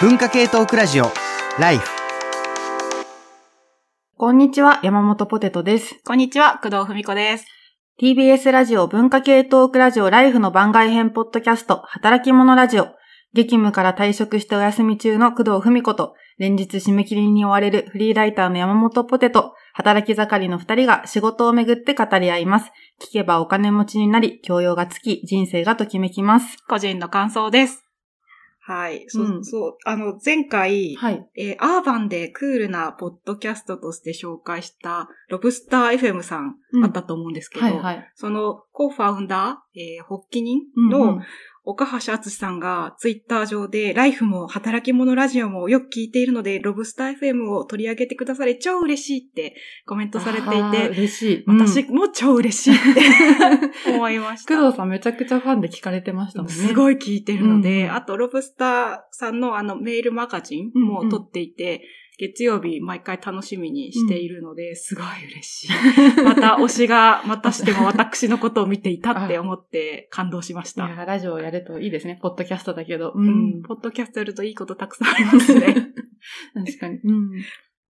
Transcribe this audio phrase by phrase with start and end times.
[0.00, 1.04] 文化系トークラジオ
[1.60, 1.88] ライフ
[4.16, 5.94] こんにちは、山本ポテトです。
[6.04, 7.46] こんにちは、工藤文子です。
[8.02, 12.88] TBS ラジオ文化系トークラジオライフの番外編ポッドキャスト、働き者ラジオ。
[13.34, 22.72] 激務から退職してお休み中の工藤文子と、連日締め切りに追われるフリーライターの山本ポテト、働き盛りの二人が仕事をめぐって語り合います。
[23.00, 26.56] 聞けばお金持ちになり、教養がつき、人生がときめきます。
[26.68, 27.83] 個人の感想です。
[28.66, 29.04] はい。
[29.08, 29.76] そう、うんそう。
[29.84, 31.26] あの、前回、はい。
[31.36, 38.10] えーアーバンでクールなポッドキャストとして紹介した、ロブスター FM さん、うんあったと思うんですけど、はいはい。
[38.14, 41.22] その、コーファウンダー、えー発起人うんの、うん
[41.66, 49.54] 岡橋敦さんがツイッター上で、ライフも働き者ラジオもよく聞いているので、ロブスター FM を取り上げてくださり超嬉しいって
[49.86, 51.44] コメントされていて、嬉しい。
[51.46, 53.00] 私うんも超嬉しいって
[53.92, 54.54] 思いました。
[54.56, 56.54] 工藤さんめちゃくちゃファンで聞かれてましたもんね。
[56.54, 61.82] すごい聞いてるので、うんあと、ロブスターさんのあのメールマガジンも撮っていて、
[62.18, 65.70] 月曜日毎回楽しみにしているので、すごい嬉しい。
[66.22, 70.86] また推しが、またしても私のことを見ていたって思って感動しました。
[70.86, 72.18] いや、ラジオやるといいですね。
[72.22, 73.12] ポッドキャストだけど。
[73.14, 73.62] ううん。
[73.62, 75.92] ポッドキャストやるといいことたくさんありますね。
[76.54, 77.00] 確かに。
[77.04, 77.30] うん。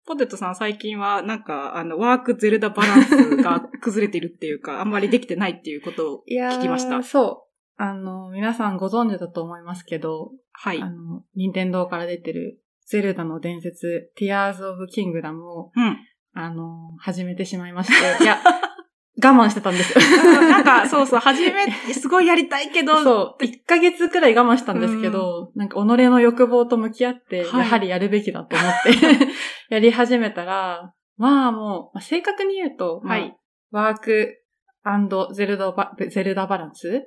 [0.09, 7.03] ポテトさん最近はなんか、あの、ワークゼルダバランスが崩れているっていうか、 あんまりできてないっていうことを聞きました。
[7.03, 7.45] そ
[7.78, 7.81] う。
[7.81, 10.81] あの、皆さんご存知だと思いますけど、はい。
[10.81, 15.97] あの、任天堂から出てる、ゼルダの伝説、Tears of Kingdom を、うん。
[16.33, 18.39] あの、始めてしまいまして、いや、
[19.21, 20.41] 我慢してたんですよ。
[20.41, 23.43] なんか、そうそう、初め、 すごいやりたいけど、そう。
[23.43, 29.33] 1ヶ月くらい我慢したんですけど、なんか己の欲望と向き合って、はいやはりやるべきだと思って、
[29.69, 33.35] やり始めたら、まあもう、まあ正確に言うと、まあはい
[33.71, 34.35] ワーク
[35.33, 37.03] ゼルダバゼルダバランス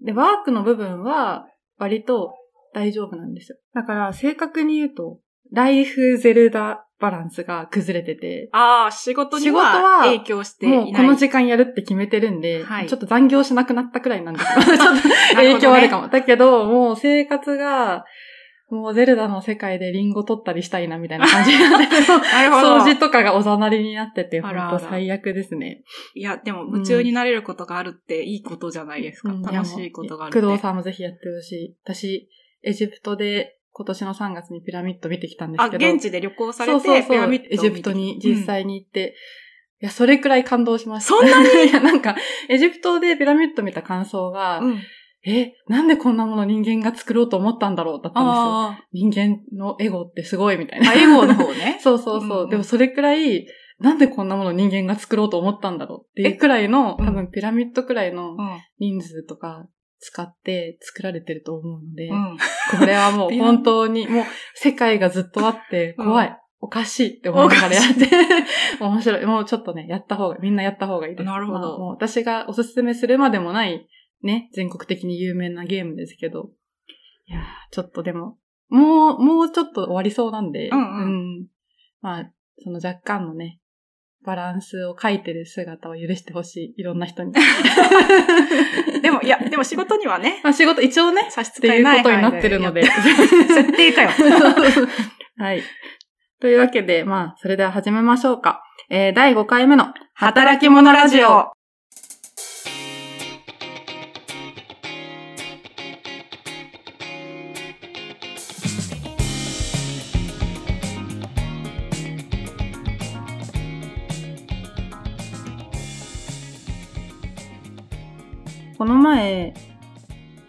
[0.00, 1.46] で、ワークの部分は
[1.78, 2.34] 割と
[2.74, 3.58] 大丈夫なんですよ。
[3.74, 5.18] だから正確に言うと、
[5.52, 10.78] ライフゼルダバランスが崩れてて、ああ、仕事に仕事はは影響していない。
[10.84, 16.08] もうこの時間やるって決めてるんで、はいちょっと残業しなくなったくらいなんですけど、 ちょっと影響あるかも。
[16.08, 18.04] だけど、もう生活が、
[18.68, 21.86] もうゼルダの世界でリンゴ取ったりしたいなみたいな感じになって。
[22.06, 25.82] 掃除とかがおざなりになってて、本当最悪ですね。
[26.14, 29.32] いや、でも夢中になれることがあるっていいことじゃないですか。
[29.32, 30.40] うん楽しいことがあるって。
[30.40, 31.76] 工藤さんもぜひやってほしい。
[31.82, 32.28] 私、
[32.62, 35.92] エジプトで今年の3月にピラミッド見てきたんですあ、けど。
[35.92, 39.14] 現地で旅行されて、そうそうそうピラミッドエジプトに実際に行って、
[39.82, 41.08] いや、それくらい感動しました。
[41.08, 41.48] そんなに？
[41.70, 42.16] いや、なんか、
[42.48, 44.78] エジプトでピラミッド見た感想が、うん。
[45.24, 48.42] え、なんでこんなもの人間が作ろうと思ったんだろうだったんですよ。
[48.70, 50.90] あ人間のエゴってすごいみたいな。
[50.90, 51.78] あ、エゴの方ね。
[51.82, 52.28] そうそうそう。
[52.28, 53.46] うんうんでもそれくらい、
[53.78, 58.38] なんでこんなもの人間が作ろうと思ったんだろうっていうくらいの、うん多分ピラミッドくらいのうん。
[58.78, 59.66] 人数とか
[60.00, 62.36] 使って作られてると思うので、うん。
[62.78, 64.24] これはもう 本当に、もう
[64.54, 66.36] 世界がずっとあってうん怖い。
[66.62, 68.06] おかしいって思いながらやって、
[68.84, 69.24] 面白い。
[69.24, 71.26] もうちょっとね、やった方が、みんなやった方がいいです。
[71.26, 73.86] なるほどまあもう私がおすすめするまでもない、
[74.22, 76.50] ね、全国的に有名なゲームですけど、
[77.26, 78.36] いやーちょっとでも、
[78.68, 81.46] もう、もうちょっと終わりそうなんで、うんうんん
[82.02, 83.59] まあ、その若干のね、
[84.24, 86.80] バランスを書いてる姿を許してほしい。
[86.80, 87.32] いろんな人に。
[89.02, 92.82] でも、いや、でも仕事にはね、ま あ仕事、一応ね、差し支えないことになってるので。
[92.84, 94.10] 設定かよ。
[95.38, 95.62] はい。
[96.40, 98.62] というわけで、まあ、それでは始めましょうか。
[98.90, 101.52] えー、第5回目の働き者ラジオ。
[119.00, 119.54] 前、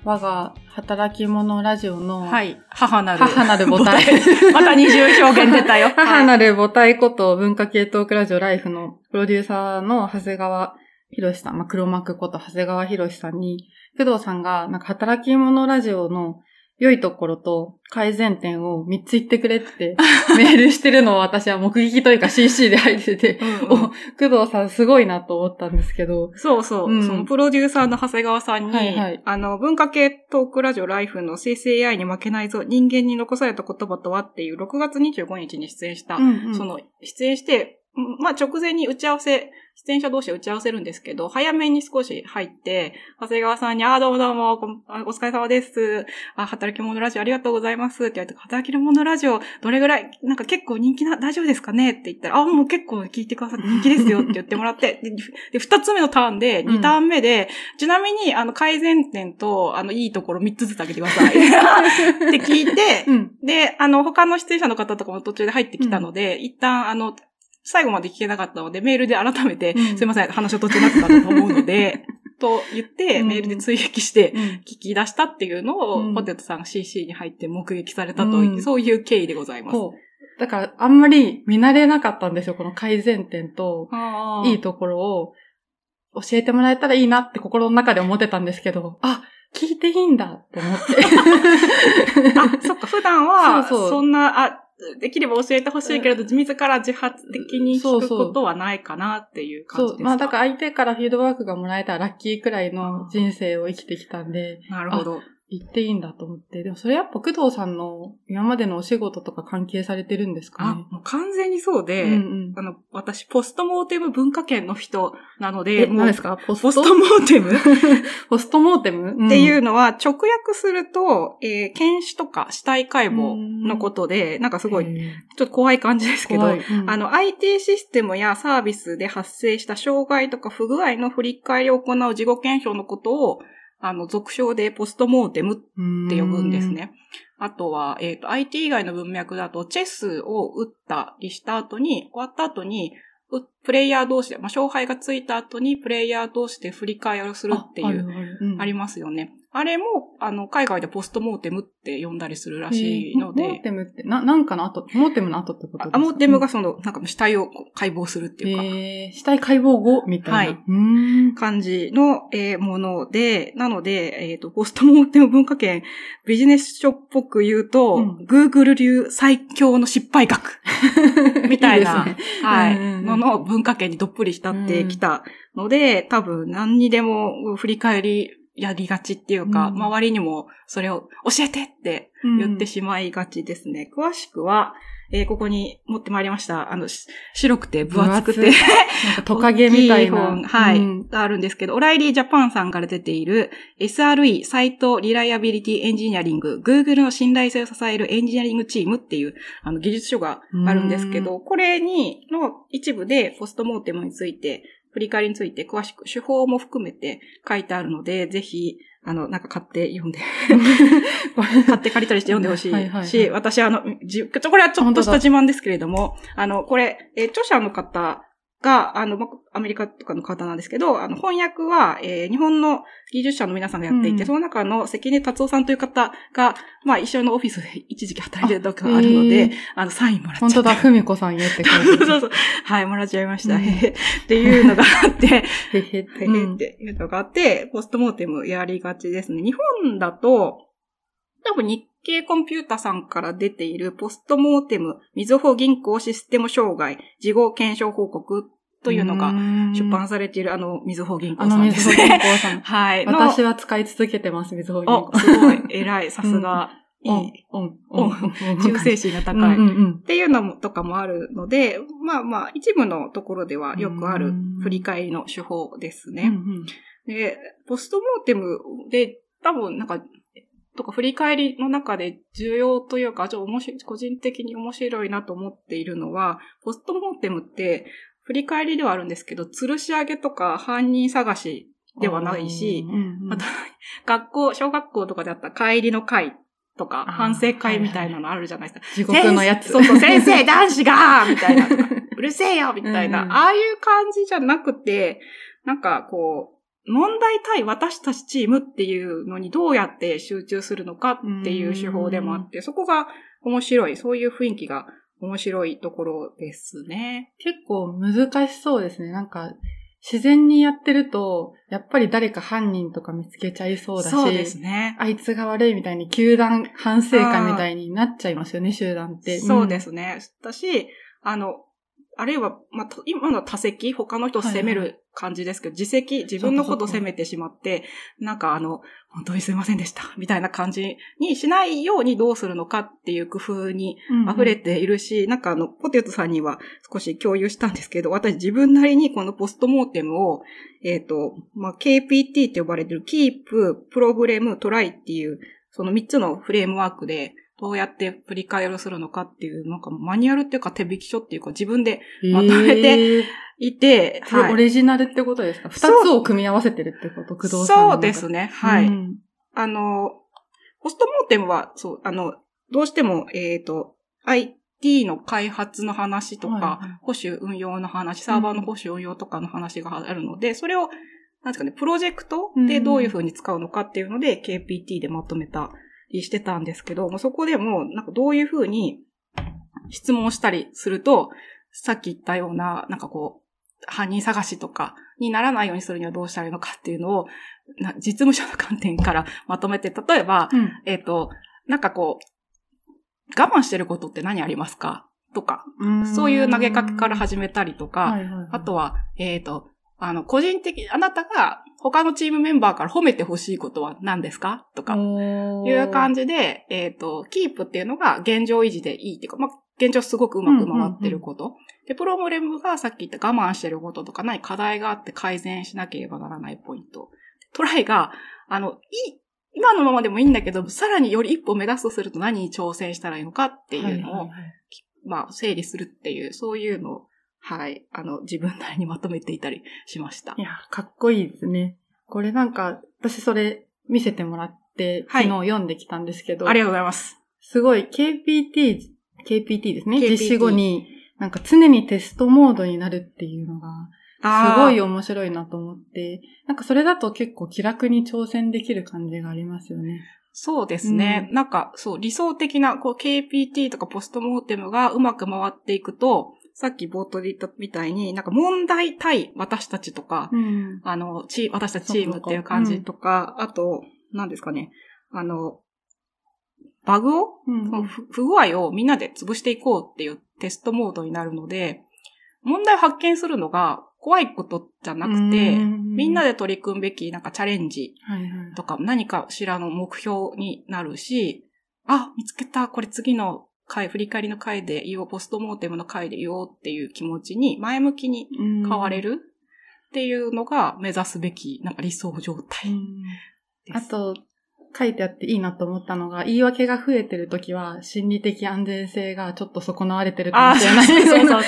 [0.04, 2.60] 我が働き者ラジオの、はい。
[2.70, 3.20] 母なる。
[3.20, 4.54] 母なる母体。
[4.54, 5.92] また二重表現出たよ。
[5.96, 10.76] 母なる母体こと文化系トークラジオライフのプロデューサーの長谷川
[11.12, 16.40] 博さん、まあ、黒幕こと長谷川博さんに、工藤さんが、なんか働き者ラジオの
[16.82, 19.96] 良いところと改善点を3つ言ってくれって
[20.36, 23.40] メールしてるのを私は目撃というか CC で入ってて、
[23.70, 27.04] うん工藤さんすごいなと思ったんですけど、そうそう、うん。
[27.04, 29.22] そのプロデューサーの長谷川さんに、はいはい。
[29.24, 36.56] あの、文化系トークラジオライフの生成 AI に負けないぞ、人間に残された言葉とはっていう6月25日に出演した、うんうん。
[36.56, 37.81] その、出演して、うん
[38.20, 39.52] まあ直前に打ち合わせ、
[39.84, 44.54] 出演者同士で打ち合わせるんですけど、早めに少し入って、長谷川さんに、あーどうもどうも、
[45.08, 46.06] お疲れ様です。
[46.36, 48.04] あ、働き者ラジオありがとうございます。
[48.04, 51.92] って言われて、働き者ラジオ、どれぐらい、なんか結構人気な、大丈夫ですかね？
[51.92, 55.12] って言ったら、あ、もう結構聞いてくださって人気ですよって言ってもらって、で、
[55.54, 61.28] で二つ目のターンで、うん二ターン目で、ちなみに、あの、改善点と、あの、いいところ三つずつあげてください。
[61.34, 61.46] って
[62.40, 63.32] 聞いて、うん。
[63.44, 67.16] で、あの、他の出演者の方とかも途中で入ってきたので、一旦、あの、
[67.64, 69.98] 最後まで聞けなかったので、メールで改めて、うん。
[69.98, 72.06] すいません、話の途中になってたと思うので、
[72.40, 73.28] と言って、うん。
[73.28, 74.42] メールで追撃して、うん。
[74.66, 76.16] 聞き出したっていうのを、うん。
[76.16, 78.62] ポテトさんが CC に入って目撃されたと、うん。
[78.62, 79.78] そういう経緯でございます。
[80.40, 83.90] だから、あんまり見慣れなかったんですよ、この改善点と、
[84.46, 85.34] いいところを
[86.16, 89.24] 教えてもらえたらいいなって心の中で思ってたんですけど、あ、
[89.54, 90.96] 聞いていいんだって思って。
[92.40, 94.64] あ、そっか、普段は、そんな、あ、
[95.00, 99.98] できれば教えてほしいけれど、自ら自発的に聞くことはないかなっていう感じです。
[99.98, 100.04] かそう。
[100.04, 105.22] まあだから相手からフィードバックがもらえたらラッキーくらいの人生を生きてきたんで、なるほど。
[105.54, 106.64] 言っていいんだと思って。
[106.64, 112.54] でもそれやっぱ工藤さんの今までのお仕事とか関係されてるんですかあね、もう完全にそうで、うんうん。
[112.56, 116.38] あの、私、ポストモーテム文化圏の人なのえ、で、何ですか？
[116.48, 116.82] ポスト？
[116.96, 117.52] モーテム？
[117.52, 117.58] っ
[118.30, 123.36] ポストモーテム、 ていううのは、直訳すると、えー検視とか死体解剖
[123.68, 126.56] のことで、なんかすすごい、ちょっと怖い感じですけど、あ
[126.98, 133.40] の、の、IT システムやサービスで発生した障害とか不具合の振り返りを行う事後検証のことを、
[133.82, 135.58] あの、俗称でポストモーテムっ
[136.10, 136.92] て呼ぶんですね。
[137.38, 142.94] あとは、えっ、と、IT 以外の文脈だと、チェスを打ったりした後に、終わった後に、
[143.32, 147.94] うプレイヤー同士で、まあ、勝敗がついた後に、プレイヤー同士で振り返りをするっていう、ああ
[148.42, 149.34] うんりますよね。
[149.54, 149.84] あれも、
[150.22, 153.44] あの、海外でポストモーテムって呼んだりするらしいので。
[153.44, 155.98] えーモー、テムって、な、なんかの後、モーテムの後ってことですか？
[155.98, 160.38] あモーテムがその、なんか死体を解剖するっていうか、えー、死体解剖後みたいな。
[160.38, 161.36] はい。
[161.36, 165.84] 感じの、えーもので、なので、えっ、と、ポストモーテム文化圏、
[166.26, 168.18] ビジネス書っぽく言うと、うん。
[168.26, 170.62] Google 流最強の失敗学。
[171.50, 172.18] みたいな、いいね。
[172.42, 175.26] はい、のの文化圏にどっぷり浸ってきた
[175.58, 179.76] ので、多分何にでも振り返りやりがちっていうか、うん。
[179.76, 183.90] 周りにもそれを教えてって言ってしまいがちですね。
[183.96, 184.74] 詳しくは、
[185.14, 186.72] えーここに持ってまいりました。
[186.72, 188.42] あの、し白くて分厚くて。
[188.42, 188.52] 分、
[189.06, 190.18] なんかトカゲみたいな。
[190.18, 191.08] 大き本はい、うん。
[191.10, 210.20] があるんですけど、オライリージャパンさんから出ている SRE、サイトリライアビリティエンジニアリング、Google の信頼性を支えるエンジニアリングチームっていうあの技術書があるんですけど、これに、の一部でポストモーテムについて、振り返りについて詳しく手法も含めて書いてあるので、ぜひ、あの、なんか買って読んで、
[211.66, 218.24] 買って借りたりして読んでほしはいはいは私、あの、じこれはちょっとした自慢ですけれども、あの、これ、えー著者の方
[218.62, 226.56] が、あの、まアメリカとかの方なんですけど、あの、翻訳は、えー日本の技術者の皆さんがやっていて、うんその中の関根達夫さんという方が、
[226.86, 230.82] まあ、一緒のオフィスで一時期働いてたとかあるので、あの、サインもらっちゃ本当だ、った。
[230.82, 232.32] ふみこさんへって書いてそうそう。
[232.66, 233.56] はい、もらっちゃいました。
[233.56, 233.96] うんへへっ
[234.28, 235.42] ていうのがあって、へへ
[235.74, 236.06] へへっ
[236.58, 239.42] ていうのがあって、ポストモーテムやりがちですね。
[239.42, 239.54] 日
[239.84, 240.68] 本だと、
[241.44, 248.50] 多分日経コンピュータさんから出ているポストモーテム、みずほ銀行システム障害、事後検証報告
[248.84, 249.32] というのが
[249.74, 251.96] 出版されているあの、みずほ銀行さんですね。
[252.10, 252.62] 銀行さん。
[252.62, 253.06] はい。
[253.06, 255.20] の私は使い続けてます、水穂銀お、行。
[255.20, 256.72] すごい、偉い、さすが、
[257.04, 258.12] いい、、オン、オン
[258.60, 259.56] 忠誠心が高い。
[259.56, 266.32] っていうのもとかもあるので、まあまあ、一部のところではよくある振り返りの手法ですね。
[267.06, 268.60] で、ポストモーテム
[268.90, 270.04] で、多分なんか、
[270.78, 277.86] とか振り返りの中で重要というか、ちょっと面白い、個人的に面白いなと思っているのは、ポストモーテムって、
[278.24, 283.38] 振り返りではあるんですけど、吊るし上げとか犯人探しではないし、うんうん
[284.06, 286.36] 学校、小学校とかであった帰りの会
[286.78, 288.96] とか、反省会みたいなのあるじゃないですか。
[288.96, 289.72] 地獄のやつ。
[289.72, 291.68] そうそう、先生、男子がみたいな。
[292.18, 295.20] うるせえよみたいな、うんああいう感じじゃなくて、
[295.66, 303.08] なんかこう、問題対私たちチームっていうのにどうやって集中するのかっていう手法でもあって、そこが
[303.44, 304.88] 面白い、そういう雰囲気が
[305.20, 307.34] 面白いところですね。
[307.38, 309.12] 結構難しそうですね。
[309.12, 309.54] なんか、
[310.02, 314.96] 自然にやってると、やっぱり誰か犯人とか見つけちゃいそうだし、そうですね。
[315.00, 319.40] あいつが悪いみたいに、球団反省会みたいになっちゃいますよね、集団って。
[319.40, 320.20] そうですね。
[320.42, 320.88] だし、
[321.22, 321.66] あの、
[322.18, 327.84] あるいは、まあ、と今の多席、他の人を責める感じですけど、自責、自分のことを責めてしまって、
[328.20, 333.98] なんかあの、本当にすいませんでした、みたいな感じにしないようにどうするのかっていう工夫に
[334.32, 336.60] 溢れているし、なんかあの、ポテトさんには
[336.92, 340.44] 少し共有したんですけど、私自分なりにこの postmortem を、
[340.84, 345.40] えっ、と、まあ、KPT って呼ばれてる、 Keep、Problem、Try っていう、
[345.72, 352.02] その3つのフレームワークで、どうやって振り返りをするのかっていう、なんかマニュアルっていうか手引き書っていうか自分で
[352.34, 353.24] まとめてえー
[353.60, 355.70] いて、それオリジナルってことですか？
[355.70, 357.36] 二、つを組み合わせてるってこと？
[357.36, 358.50] 工藤さんそうですね。
[358.54, 358.88] はい。
[358.88, 359.18] うん。
[359.54, 360.10] あの、
[360.82, 362.34] postmortem は、そう、あの、
[362.72, 366.98] どうしても、えっ、と、IT の開発の話とか、はいはい。
[367.02, 370.90] 保守運用の話、サーバーの保守運用とかの話があるので、それを、
[371.44, 375.72] なんですかね、プロジェクトでどういうふうに使うのかっていうので、KPT でまとめた
[376.12, 379.00] りしてたんですけど、もうそこでも、なんかどういうふうに
[379.90, 381.30] 質問したりすると、
[381.72, 383.42] さっき言ったような、なんかこう、
[383.88, 387.28] 犯人探しとかにならないようにするにはどうしたらいいのかっていうのを、
[387.80, 390.72] な実務者の観点から まとめて、例えば、うん。
[390.86, 391.30] えっ、と、
[391.68, 395.08] なんかこう、我慢してることって何ありますか？
[395.34, 395.64] とか、
[396.14, 398.48] そういう投げかけから始めたりとか、はいはいはい。
[398.52, 404.68] あとは、えっ、と、あの、個人的、あなたが他のチームメンバーから褒めてほしいことは何ですか？
[404.76, 406.22] とか、いう感じ。
[406.22, 411.56] じで、えっ、と、キープっていうのが現状維持でいいっていうか、まあ、現状すごくうまく回ってること。
[411.88, 417.10] で、プログラムがさっき言った我慢してることとか、何課題があって改善しなければならないポイント。
[417.54, 418.12] トライが、
[418.48, 418.74] あの、い
[419.14, 419.20] い、
[419.54, 424.54] 今のままでもいいんだけど、さらにより一歩目指すとすると何に挑戦したらいいのかっていうのを、はいはいはい
[425.06, 427.08] まあ、整理するっていう、そういうのを、
[427.42, 430.42] はい、あの、自分なりにまとめていたりしましたい。
[430.42, 431.76] や、かっこいいですね。
[432.08, 437.18] これなんか、私それ見せてもらって、はい昨日読んできたんですけど、ありがとうございます。
[437.42, 438.80] すごい KPT、
[439.28, 439.98] KPT ですね。
[439.98, 443.90] KPT 実施後に、なんか常にテストモードになるっていうのが、
[444.22, 450.02] すごい面白いなと思って、なんかそれだと結構気楽に挑戦できる感じがありますよね。
[450.34, 451.30] そうですね。
[451.34, 460.80] なんか、そう、理想的な、こう、KPT とかポストモーテムがうまく回っていくと、さっき冒頭で言ったみたいに、なんか問題対私たちとか、うん。
[460.84, 464.72] あの、チー私たちチームっていう感じとか、あと、何ですかね、
[465.12, 465.62] あの、
[466.86, 467.66] バグを、うん。
[467.66, 471.82] その不不具合をみんなで潰していこうっていうテストモードになるので、
[472.44, 478.54] 問題を発見するのが怖いことじゃなくて、みんなで、で取り組むべきなんかチャレンジはいはい。
[478.56, 481.48] とか何かしらの目標になるし、
[481.88, 489.20] あ、見つけた、これ次の回、振り返りの回で言おう、ポストモーテムの回で言おうっていう気持ちに前向きに変変われる
[489.88, 492.76] っていうのが目指すべき、なんか理想状態。
[493.74, 494.16] あと、
[494.78, 500.86] 書いてあっていいなと思ったのが、言い訳が増えてるときは、心理的安全性がちょっと損なわれてるかあもしれない。
[500.86, 501.42] そうそう そう。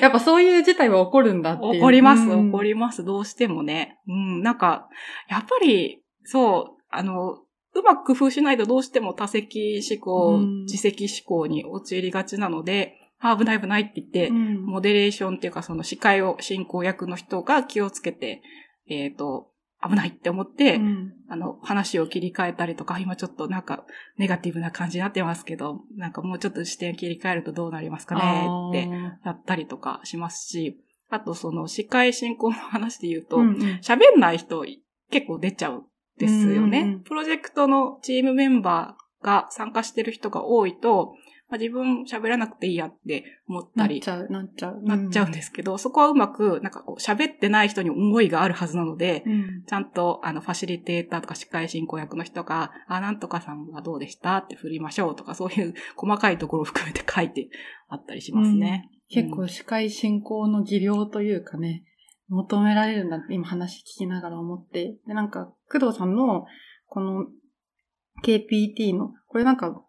[0.00, 1.80] やっぱそういう事態は起こるんだっていう。
[1.80, 3.98] 怒ります、うん怒ります、どうしてもね。
[4.08, 4.88] うん、なんか、
[5.28, 7.38] やっぱり、そう、あの、
[7.78, 10.62] うまく工夫しないとどうしても多責思考、うん。
[10.64, 14.64] 自責思考に陥りがちなので、あ危ない危ないって言って、うん。
[14.64, 18.42] モデレーションっていうかその司会を進行役の人が気をつけて、
[18.88, 21.12] えっ、と、危ないって思って、うん。
[21.28, 23.84] あの、話を切り替えたりとか、今ちょっとなんか、
[24.16, 28.88] ネガティブな感じになってますけど、なんかもうちょっと視点切り替えるとどうなりますかねって
[29.24, 30.80] やったりとかしますし、
[31.10, 33.56] あとその司会進行の話で言うと、うんうん。
[33.80, 34.64] 喋んない人
[35.10, 35.82] 結構出ちゃうん
[36.18, 36.80] ですよね。
[36.80, 41.14] うんうんうんプロジェクトのチームメンバーが参加してる人が多いと、
[41.48, 44.82] まあ、自分喋らなくていいやって思ったりなっちゃう、なっちゃう。
[44.82, 49.64] なっちゃうんですけど、そこはうまく、なんかこう喋ってない人に思いがあるはずなので、うん。
[49.66, 57.48] ちゃんと、あの、ファシリテーターとか司会進行役の人が、あ、なんとかさんはどうでしたって振りましょうとか、そういう細かいところを含めて書いて
[57.88, 58.90] あったりしますね。
[59.08, 61.82] 結構司会進行の技量というかね、
[62.28, 64.98] 求められるんだって今話聞きながら思って。
[65.06, 66.44] で、なんか、工藤さんの、
[66.86, 67.26] この
[68.24, 69.82] KPT の、これなんか、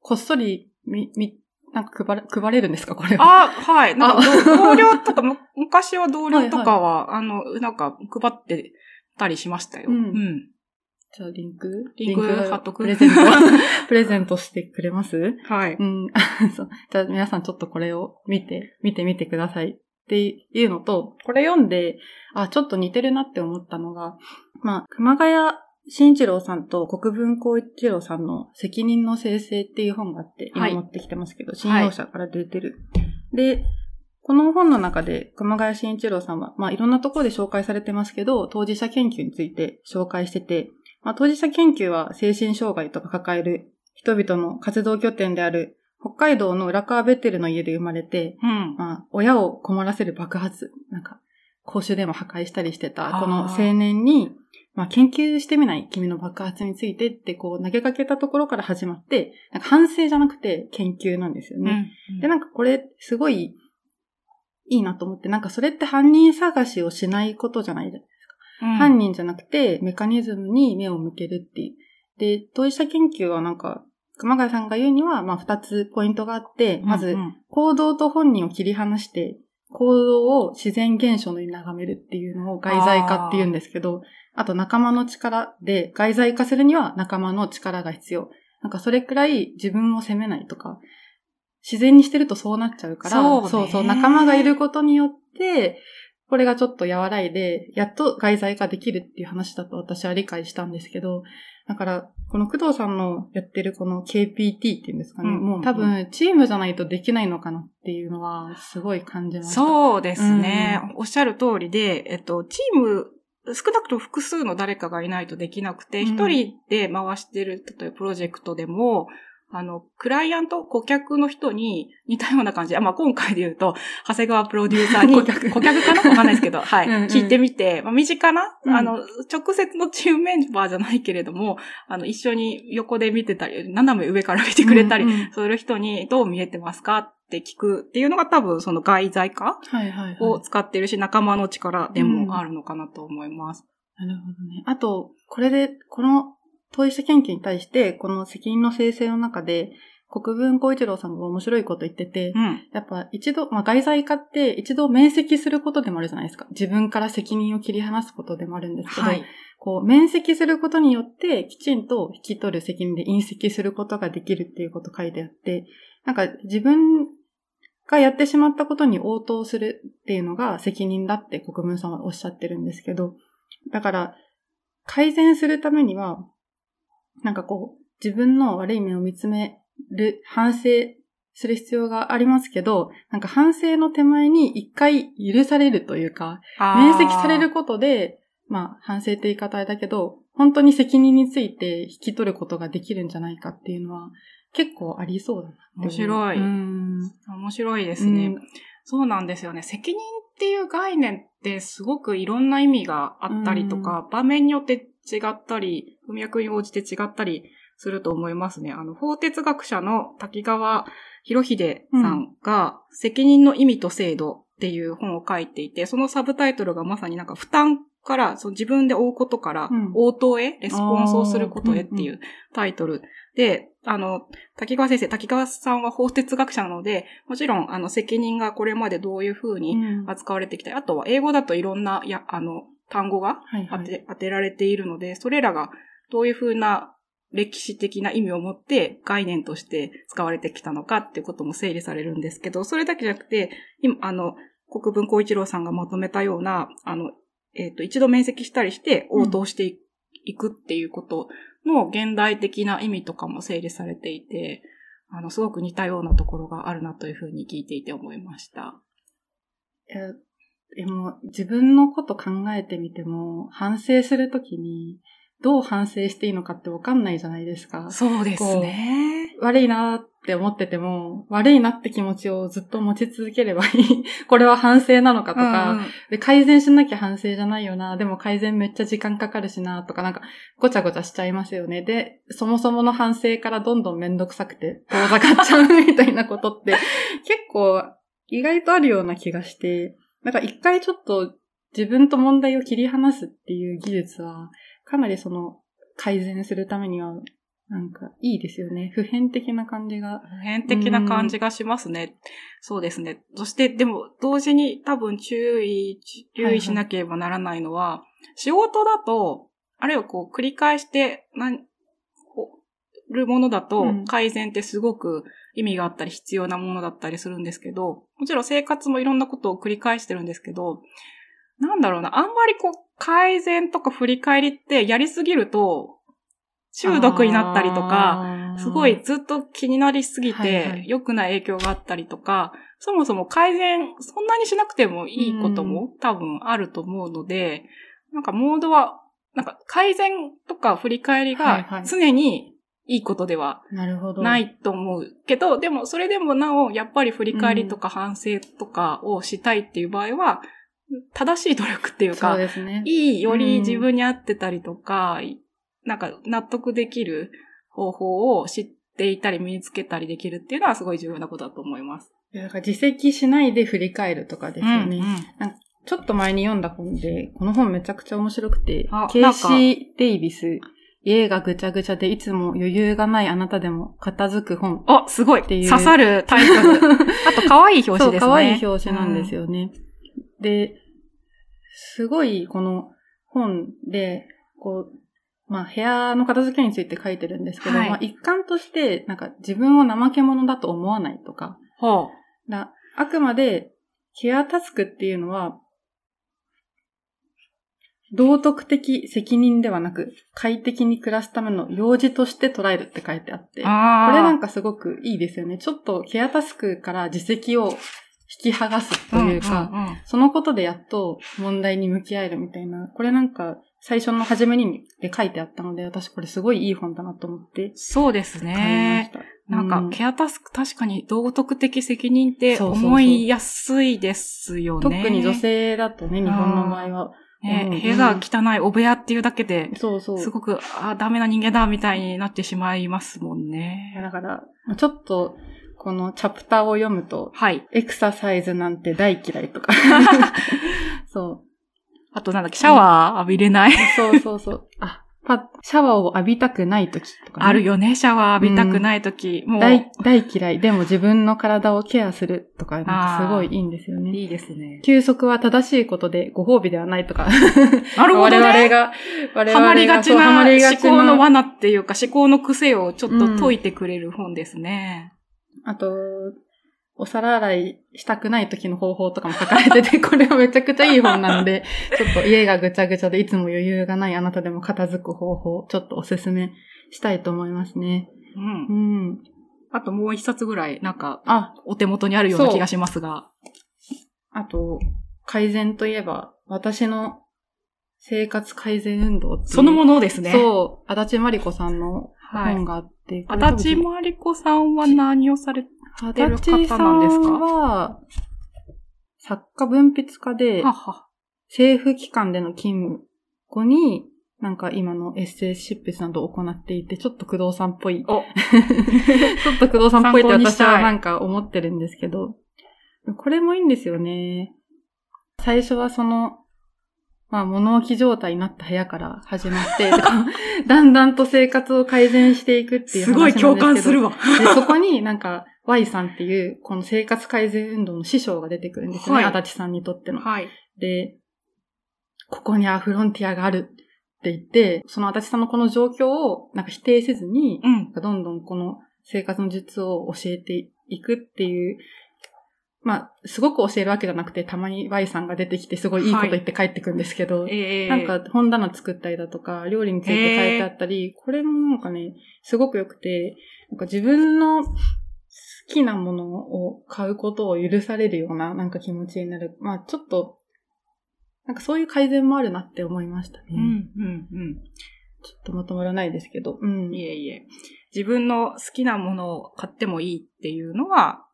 [0.00, 1.38] こっそり、み、み、
[1.72, 2.94] なんか配れ、配れるんですか？
[2.96, 3.44] これは。
[3.44, 3.96] あ、はい。
[3.96, 8.72] なんかあ同 同僚とか、む昔は同僚とかは、あの、なんか配って
[9.18, 9.88] たりしましたよ。
[9.90, 10.50] うんうん。
[11.12, 11.92] じゃあリンク？
[11.96, 12.78] リンク貼っとく？
[12.82, 13.14] プレゼント、
[13.88, 15.36] プレゼントしてくれます？
[15.44, 15.74] はい。
[15.78, 16.06] うん。
[16.56, 19.78] そうじゃあ皆さんちょっとこれを見て、見てみてください。
[20.10, 20.18] って
[20.52, 21.98] いうのと、これ読んで、
[22.34, 24.16] あ、ちょっと似てるなって思ったのが、
[24.60, 25.56] まあ、熊谷
[25.88, 32.80] 慎一郎さんと国分光一郎さんの責任の生成っていう本があって、今はい持ってきてますけど、信用者から出てる。
[33.32, 33.64] で、
[34.22, 40.70] この本の中で熊谷慎一郎さんは、まあいろんなところで紹介されてますけど、当事者研究について紹介してて、
[41.02, 48.76] まあ当事者研究は精神障害とか抱える人々の活動拠点である北海道の浦川ベテルの家で生まれて、うん。
[48.76, 51.20] まあ親を困らせる爆発、なんか
[51.64, 54.32] 公衆電話破壊したりしてた、この青年に、
[54.74, 61.92] まあ、研究してみない君の爆発についてってこう投げかけたところから始まって、なんか反省じゃなくて研究なんですよね。
[62.20, 63.56] で、なんかこれすごい
[64.68, 67.92] いいなと思って、なんかそれって犯人探しをしないことじゃない
[68.60, 71.74] 犯人じゃなくてメカニズムに目を向けるっていう。
[72.18, 73.84] で、当事者研究はなんか、
[74.20, 77.16] 熊谷さんが言うには、まあ二つポイントがあって、まず
[77.48, 79.38] 行動と本人を切り離して、
[79.70, 84.02] 行動を自然現象のように眺めるっていうのを外在化って言うんですけど、
[84.34, 88.30] あと仲間の力で外在化するには仲間の力が必要。
[88.62, 90.78] なんかそれくらい自分を責めないとか、
[91.62, 93.48] 自然にしてるとそうなっちゃうから、そうね。
[93.48, 95.80] そうそう、仲間がいることによって、
[96.28, 101.22] これがちょっと和らいで、やっと外在化できるっていう話だと私は理解したんですけど、
[101.66, 105.40] だから、この工藤さんのやってるこの KPT っていうんですかね、うんうん。
[105.40, 109.54] うんもう多分チームじゃないとできないのかなっていうのはすごい感じました。
[109.54, 113.06] そうですね、おっしゃる通りで、えっと、チーム、
[113.52, 116.06] 少なくとも複数の誰かがいないとできなくて、うん。
[116.06, 119.08] 一、人で回してる、例えばプロジェクトでも、
[119.52, 122.70] あの、クライアント、顧客の人に似たような感じ。
[122.70, 123.74] で、あまあ、今回で言うと、
[124.06, 125.82] 長谷川プロデューサーに、顧 客顧客。
[125.84, 126.10] かな？
[126.10, 127.02] わかんないですけど、 はい、うんうん。
[127.06, 128.74] 聞いてみて、まあ、身近な、うん。
[128.74, 128.98] あの、
[129.32, 131.56] 直接のチームメンバーじゃないけれども、
[131.88, 136.98] あの、一緒に横で見てたり、斜め上から見てくれたり、そういう人にどう見えてますか？
[136.98, 139.60] って聞くっていうのが多分その外在化。
[140.20, 143.64] を使ってるし、仲間の力でもあるのかなと思います。
[143.96, 144.62] なるほどね。
[144.66, 146.36] あと、これで、この
[146.72, 149.72] 当事者研究に対して、この責任の生成の中で、
[150.08, 152.66] 国分光一郎さんが面白いこと言ってて、うん。
[152.72, 156.46] やっぱ一度、まあ外在化って一度面積することでもあるじゃないですか。
[156.50, 159.24] 自分から責任を切り離すことでもあるんですけど、はい。
[159.58, 165.66] こう、面積することによって、きちんと引き取る責任で隕石することができるっていうこと書いてあって、
[166.04, 167.06] なんか自分
[167.86, 173.14] がやってしまったことに応答するっていうのが責任だって国分さんはおっしゃってるんですけど、
[173.70, 174.16] だから、
[174.86, 176.26] 改善するためには、
[177.22, 179.60] なんかこう、自分の悪い面を見つめ
[179.90, 180.68] る、反省
[181.34, 194.10] する必要がありますけど、なんか反省の手前に一回許されるというか、面積されることで、まあ、反省って言い方だけど、本当に責任について引き取ることができるんじゃないかっていうのは、
[194.52, 195.56] 結構ありそうだな。
[195.76, 197.12] 面白いうん。
[197.28, 198.34] 面白いですね、
[198.84, 199.62] そうなんですよね。
[199.62, 207.44] 責任っていう概念ってすごくいろんな意味があったりとか、場面によって違ったり、文脈に応じて違ったり
[207.76, 208.72] すると思いますね。
[208.72, 210.86] あの、法哲学者の滝川
[211.24, 222.20] 博秀さんが、責任の意味と制度っていう本を書いていて、そのサブタイトルがまさになんか負担から、その自分で負うことからうん、応答へ、レスポンスをすることへっていう
[222.52, 223.02] タイトル。
[223.34, 230.10] で、あの、滝川先生、滝川さんは法哲学者なので、もちろん、あの、責任がこれまでどういうふうにうん。
[230.10, 233.84] 扱われてきたり、あとは英語だといろんな、や、あの、単語がはいはい。
[233.84, 235.70] 当て、当てられているので、それらが
[236.10, 236.94] どういうふうな
[237.32, 243.50] 歴史的な意味を持って概念として使われてきたのかっていうことも整理されるんですけど、それだけじゃなくて、
[243.82, 244.34] 今、あの、
[244.68, 247.12] 国分光一郎さんがまとめたような、あの、
[247.54, 249.80] えっ、と、一度面積したりして応答してい
[250.24, 251.28] いくっていうこと
[251.64, 254.62] の現代的な意味とかも整理されていて、
[255.08, 258.80] あの、すごく似たようなところがあるなというふうに聞いていて思いました。
[260.76, 264.98] でも、自分のこと考えてみても、反省するときに、
[265.42, 267.90] どう反省していいのかってわかんないじゃないですか。
[267.90, 269.36] そうですね。
[269.40, 274.04] 悪いなって思ってても、悪いなって気持ちをずっと持ち続ければいい。
[274.28, 277.96] これは反省なのかとか、うんうんで、改善しなきゃ反省じゃないよな。
[277.96, 279.82] でも改善めっちゃ時間かかるしな。
[279.82, 280.20] とかなんか、
[280.58, 281.80] ごちゃごちゃしちゃいますよね。
[281.80, 286.72] で、そもそもの反省からどんどんめんどくさくて遠ざかっちゃうみたいなことって、
[287.24, 287.82] 結構
[288.28, 291.34] 意外とあるような気がして、なんか一回ちょっと
[291.76, 294.50] 自分と問題を切り離すっていう技術は、
[294.84, 295.60] かなりその
[295.96, 297.14] 改善するためには、
[297.68, 298.90] なんかいいですよね。
[298.94, 300.18] 普遍的な感じが。
[300.18, 302.16] 普遍的な感じがしますね。
[302.60, 303.22] そうですね。
[303.36, 306.00] そして、でも、同時に多分注意、
[306.34, 308.02] 留意しなければならないのは、
[308.34, 311.69] 仕事だと、あるいはこう、繰り返して、なん、こう
[313.10, 320.82] るものだとうん、改善ってすごく意味があったり必要なものだったりするんですけど、もちろん生活もいろんなことを繰り返してるんですけど、
[321.58, 325.98] なんだろうな、あんまりこう、改善とか振り返りってやりすぎると、
[326.72, 337.64] 中毒になったりとか、すごい、ずっと気になりすぎて、良くない影響があったりとか、そもそも改善、そんなにしなくてもいいことも多分あると思うので、
[338.12, 339.02] なんかモードは、
[339.34, 342.54] なんか改善とか振り返りが常に
[342.90, 350.42] いいことではないと思うけど、でもそれでもなお、やっぱり振り返りとか反省とかをしたいっていう場合は、
[351.14, 352.82] 正しい努力っていうか、ですね。
[352.84, 355.20] いい、よりうん自分に合ってたりとか、
[355.84, 357.30] なんか納得できる
[357.68, 362.10] 方法を知っていたり身につけたりできるっていうのはすごい重要なことだと思います。
[362.34, 364.96] だから自責しないで振り返るとかですよね。
[364.96, 365.54] うんうん
[365.86, 370.60] ちょっと前に読んだ本で、この本めちゃくちゃ面白くてあ、ケイシー・デイビス、
[371.02, 374.84] 家がぐちゃぐちゃでいつも余裕がないあなたでも片付く本。
[374.86, 376.60] あ、すごいっていう刺さるタイトル。
[377.26, 378.20] あと、可愛い表紙ですね。
[378.20, 379.70] 可愛い表紙なんですよね。
[380.40, 380.76] で、
[381.72, 382.92] すごいこの
[383.26, 384.26] 本で、
[384.58, 384.92] こう、
[385.46, 391.88] まあ部屋の片付けについて書いてるんですけど、はいまあ一環として、なんか自分を怠け者だと思わないとか、うん。
[391.88, 392.10] ほ
[392.48, 392.50] う。
[392.50, 393.72] だあくまで
[394.20, 395.58] ケアタスクっていうのは、
[398.12, 403.68] 道徳的責任ではなく、快適に暮らすための用事として捉えるって書いてあって、こ。
[404.12, 405.58] れなんかすごくいいですよね。
[405.58, 407.76] ちょっとケアタスクから自責を
[408.44, 419.10] 引き剥がすというか、んんうんそのことでやっと問題に向き合えるみたいな、これなんか最初の初めにで書いてあったので、私これすごいいい本だなと思ってそうですね。
[419.12, 419.20] た。
[419.50, 424.82] なんか、うケアタスク確かに道徳的責任ってそうそうそう思いやすいですよね。
[424.82, 427.12] 特に女性だとね、日本の場合は。
[427.42, 430.18] ね、うん部屋が汚いお部屋っていうだけで、そうそう。
[430.18, 433.98] すごく、あ、ダメな人間だみたいになってしまいますもんね。
[434.02, 434.44] だから、
[434.76, 435.36] ちょっと、
[435.78, 437.66] このチャプターを読むと、はい。
[437.72, 439.72] エクササイズなんて大嫌いとか。
[441.08, 441.42] そ
[442.12, 443.72] あとなんだっけ、シャワー浴びれない。
[443.72, 443.74] う。
[443.96, 444.68] そうそうそう。
[444.80, 447.46] あ、パシャワーを浴びたくない時とか、ね。
[447.46, 449.44] あるよね、シャワー浴びたくないとき。
[449.46, 450.60] もう、大、大嫌い。
[450.60, 454.10] でも自分の体をケアするとか、なんかすごいいいんですよね。
[454.10, 454.80] いいですね。
[454.84, 457.28] 休息は正しいことでご褒美ではないとか。
[457.96, 458.40] なるほどね。
[458.40, 458.92] 我々が、
[459.34, 465.12] 我々がハマりがちなりがちな思考の罠っていうか思考の癖をちょっと解いてくれる本ですね。
[465.64, 465.92] あと、
[467.00, 471.64] お皿洗いしたくない時の方法とかも書かれてて、これはめちゃくちゃいい本なんで、
[471.96, 476.52] ちょっと家がぐちゃぐちゃでいつも余裕がないあなたでも片付く方法、ちょっとおすすめ
[476.90, 478.10] したいと思いますね。
[478.36, 479.12] うんう。
[479.12, 479.18] ん。
[479.70, 483.30] あともう一冊ぐらい、なんか、あ、お手元にあるような気がしますが。
[484.32, 484.78] あと、
[485.24, 487.22] 改善といえば、私の
[487.96, 490.32] 生活改善運動そのものですね。
[490.32, 492.66] そう、足立まりこさんのはい本。
[492.66, 495.79] があって、足立まりこさんは何をされて足
[496.14, 497.28] てる方なんですか？
[497.28, 498.00] んは、
[499.18, 500.62] 作家文筆家で。
[501.48, 503.04] 政府機関での勤務
[503.48, 504.04] 後に、
[504.40, 508.04] なんか今のエッセイ執筆などを行っていて、ちょっと工藤さんっぽい。
[508.08, 508.22] お、
[509.42, 512.36] ちょっと工藤さんっぽいって私はなんか思ってるんですけど、
[513.18, 514.54] これもいいんですよね。
[515.40, 516.38] 最初はその、
[517.30, 519.90] まあ物置状態になった部屋から始まって、
[520.66, 524.10] だんだんと生活を改善していくっていう話すごい共感するわ。
[524.10, 524.16] わ。
[524.38, 529.24] でそこになんか Y さんっていうこの生活改善運動の師匠が出てくるんですよね。
[529.24, 530.20] はい足立さんにとっての。
[530.20, 530.48] はい。
[530.78, 531.16] で、
[532.28, 533.76] ここにはフロンティアがあるっ
[534.22, 537.92] て言って、その足立さんのこの状況をなんか否定せずに、うん。
[537.92, 541.78] どんどんこの生活の術を教えていくっていう、
[542.82, 553.36] まあ、すごく教えるわけじゃなくて、たまに Y さんが出てきてすごいいいこと言って帰ってくるんですけど、ええなんか本棚作ったりだとか、料理について書いてあったり、これもなんかね、すごく良くて、
[553.70, 554.74] なんか自分の好
[555.68, 559.56] きなものを買うことを許されるようななんか気持ちになる。
[559.60, 560.38] まあちょっと、
[561.46, 563.46] なんかそういう改善もあるなって思いましたね。
[563.50, 564.54] うん、うん、うん。
[565.22, 566.58] ちょっとまとまらないですけど。
[566.60, 566.94] うん。
[566.94, 567.46] いえいえ。
[567.94, 571.26] 自分の好きなものを買ってもいいっていうのは、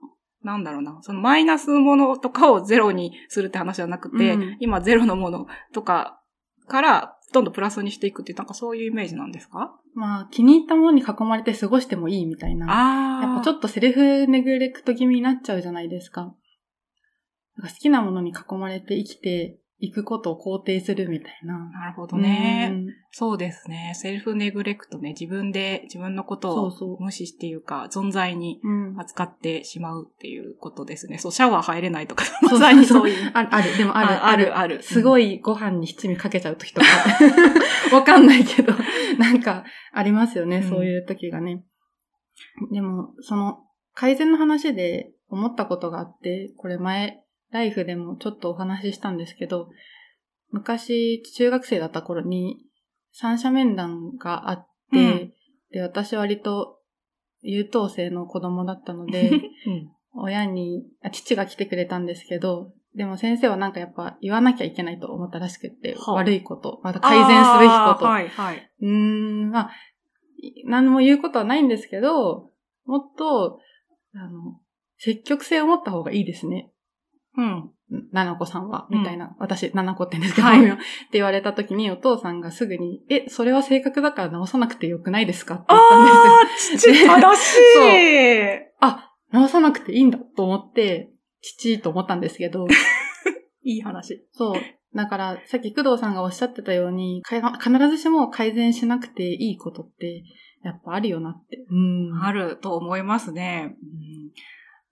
[0.46, 0.98] なんだろうな。
[1.02, 6.22] そのマイナスものとかをゼロにするって話じゃなくて、うん今ゼロのものとか
[6.68, 9.78] から、どんどんプラスにしていくっていう、なんかそういうイメージなんですか？
[9.94, 12.66] まあ気に入ったものに囲まれて過ごしてもいいみたいな。
[12.68, 16.32] あやっぱちょっっとセルフネグレクト気味になっちゃうじゃないですか。
[17.60, 21.58] か好きなものに囲まれて生きていくことを肯定するみたいな。
[21.70, 22.70] なるほどね。
[22.72, 22.86] うん
[23.18, 23.92] そうですね。
[23.94, 25.14] セルフネグレクトね。
[25.18, 29.00] 自分で自分のことをそうそう無視していうか、存在にうん。
[29.00, 31.16] 扱ってしまうっていうことですね。
[31.16, 33.30] そう、シャワー入れないとか、そうそうまさにそういう。
[33.32, 36.86] ある、ある、でもある、ああるあるすごいご飯に七味かけちゃう時とか。
[37.96, 38.74] わかんないけど、
[39.18, 41.62] なんかありますよね、うんそういう時がね。
[42.70, 43.60] でも、その
[43.94, 49.68] 改善の話で思ったことがあって、これ前、ライフでもちょっとお話ししたんですけど、
[50.50, 52.58] 昔、中学生だった頃に、
[53.12, 55.32] 三者面談があって、うん
[55.70, 56.78] で、私割と
[57.42, 59.30] 優等生の子供だったので、
[59.66, 68.06] うん親に、あ父が来てくれたんですけど、でも先生はなんかやっぱ言わなきゃいけないと思ったらしくって、はあ悪いこと、また改善すべきこと。
[68.06, 68.70] はい、はい。
[68.80, 69.70] うーん、まあ、
[70.38, 72.50] い何も言うことはないんですけど、
[72.86, 73.60] もっと、
[74.14, 74.58] あの、
[74.96, 76.70] 積極性を持った方がいいですね。
[77.36, 77.70] うん。
[78.12, 80.80] ななこさんは、みたいな、私、ななこって言うんですけど、はい って
[81.12, 85.54] 言われた時にお父さんがすぐに、え、それは性格だから直さなくてよくないですか？
[85.54, 87.04] って言ったんですよ。
[87.12, 88.66] ああ、父正しい。
[88.80, 91.10] あ、直さなくていいんだと思って、
[91.42, 92.66] 父と思ったんですけど、
[93.62, 94.26] いい話。
[94.32, 94.60] そう。
[94.94, 100.22] だから、さっき工藤さんがおっしゃってたように、必ずしも改善しなくていいことって、
[100.64, 101.64] やっぱあるよなって。
[101.70, 101.74] う
[102.16, 102.22] ん。
[102.22, 103.76] あると思いますね。
[103.80, 104.32] うん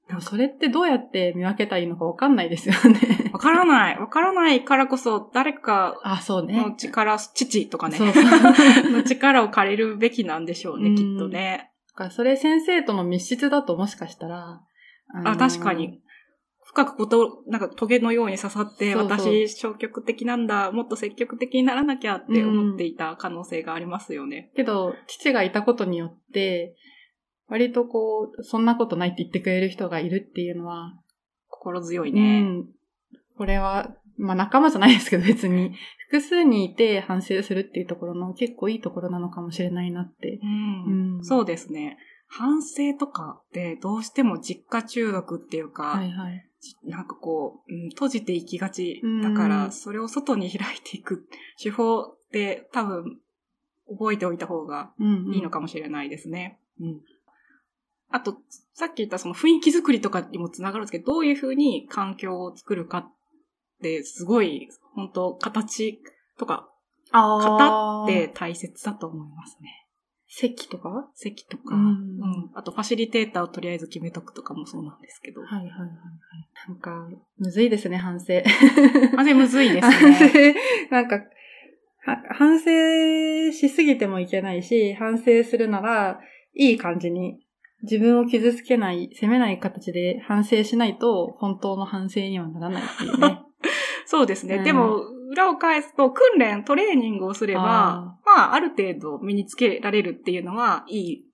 [0.09, 3.31] でもそれってどうやって見分けたらいいのかわかんないですよね。
[3.33, 3.99] わからない。
[3.99, 6.57] わからないからこそ、誰かあ、そうね。
[6.61, 8.25] の力、父とかね、そうそう。
[8.93, 11.71] の力を借りるべきなんでしょうね、うんきっとね。
[11.95, 14.61] だからそれ先生との密室だともしかしたら、
[15.14, 16.01] のーあ、確かに。。
[16.75, 24.51] 深くこと、なんかトゲのように刺さって、そうそう私消極的なんだ、もっと積極的にならなきゃって思っていた可能性がありますよね。
[24.57, 26.75] けど、父がいたことによって、
[27.48, 30.94] 割とこう、そんなことないって言ってくれる人がいるっていうのは、
[31.48, 32.42] 心強いうね。
[32.42, 32.64] ね。
[33.37, 35.74] これは、まあ仲間じゃないですけど別に、
[36.09, 40.38] 複数にいて反省するっていうところの結構いいところなのかもしれないなって。
[40.42, 41.98] うんうんそうですね。
[42.26, 46.44] 反省とかってどうしても実家中毒っていうか、はいはい。
[46.85, 51.26] なんかこう、うん閉じていきがちうんだから、それを外に開いていく
[51.61, 53.18] 手法って多分
[53.88, 56.59] 覚えておいた方がうん、いいのかもしれないですね。
[56.80, 57.00] うん。
[58.11, 58.37] あと、
[58.75, 63.12] さっき言ったその雰囲気作りとかにもつながるんですけど、どういうふうに環境を作るかっ
[63.83, 66.01] て、すごい、本当形
[66.38, 66.69] とか、
[67.12, 69.85] あ型ってー大切だと思いますね。
[70.37, 75.40] 席とかは席とか、うんうんあとファシリテーターをとりあえず決めとくとかもそうなんですけど。
[75.43, 75.88] いはいはいはい。
[76.69, 78.43] なんか、むずいですね、反省。
[79.17, 80.55] あれむずいです反ね。
[80.88, 86.21] 省、なんか、は反省しすぎてもいけないし、反省するなら、
[86.55, 87.43] いい感じに、
[87.85, 93.42] 自分を傷つけない、責めない形で反省しないと、本当の反省にはならないっていうね。
[94.07, 94.57] そうですね。
[94.57, 101.25] うんでも、裏を返すと、訓練、トレーニングをすれば、あまあ、ある程度身につけられるっていうのは、いい、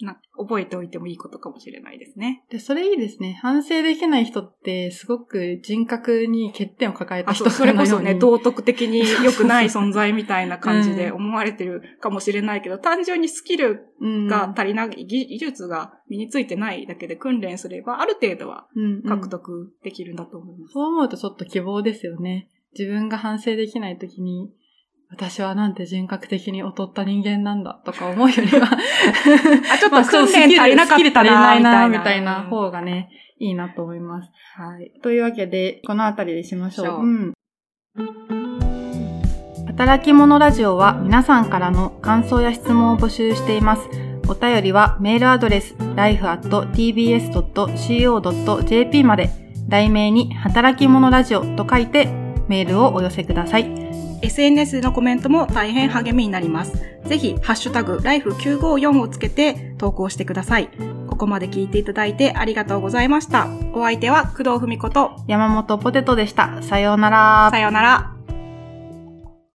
[0.00, 2.44] な、覚えておいてもいいことかもしれないですね。
[2.50, 3.38] で、それいいですね。
[3.40, 20.72] 反省できない人って、すごく人格に欠点を抱えたあ、人それこそね、道徳的に良くない存在みたいな感じでうん思われてるかもしれないけど、単純にスキルうんが足りない、技技術が身についてないだけで訓練すれば、ある程度はうんうん獲得できるんだと思います。
[20.72, 22.48] そう思うとちょっと希望ですよね。
[22.76, 24.50] 自分が反省できないときに、
[25.10, 28.66] 私はなんて人格的に劣った人間なんだとか思うよりは、
[29.72, 34.30] あ、ちょっまあと訓練足りなかった足りないな、な、みたいなうん方がね、いいなと思います。
[34.56, 34.92] はい。
[35.02, 36.86] というわけで、このあたりでしましょう。
[36.86, 37.32] しょううん。
[39.66, 43.88] 働き者ラジオは皆さんからの感想や質問を募集しています。
[44.28, 46.64] お便りはメールアドレス life.tbs.co.jp
[49.04, 49.30] まで、
[49.68, 52.06] 題名に働き者ラジオと書いて
[52.48, 53.83] メールをお寄せください。
[54.24, 56.72] SNS でのコメントも大変励みになります。
[57.06, 60.70] ぜひ、ハッシュタグ、life954 をつけて投稿してください。
[61.08, 63.46] ここまで聞いていただいてありがとうございました。
[63.72, 66.62] お相手は工藤文子と、山本ポテトでした。
[66.62, 67.48] さようなら。
[67.50, 68.23] さようなら。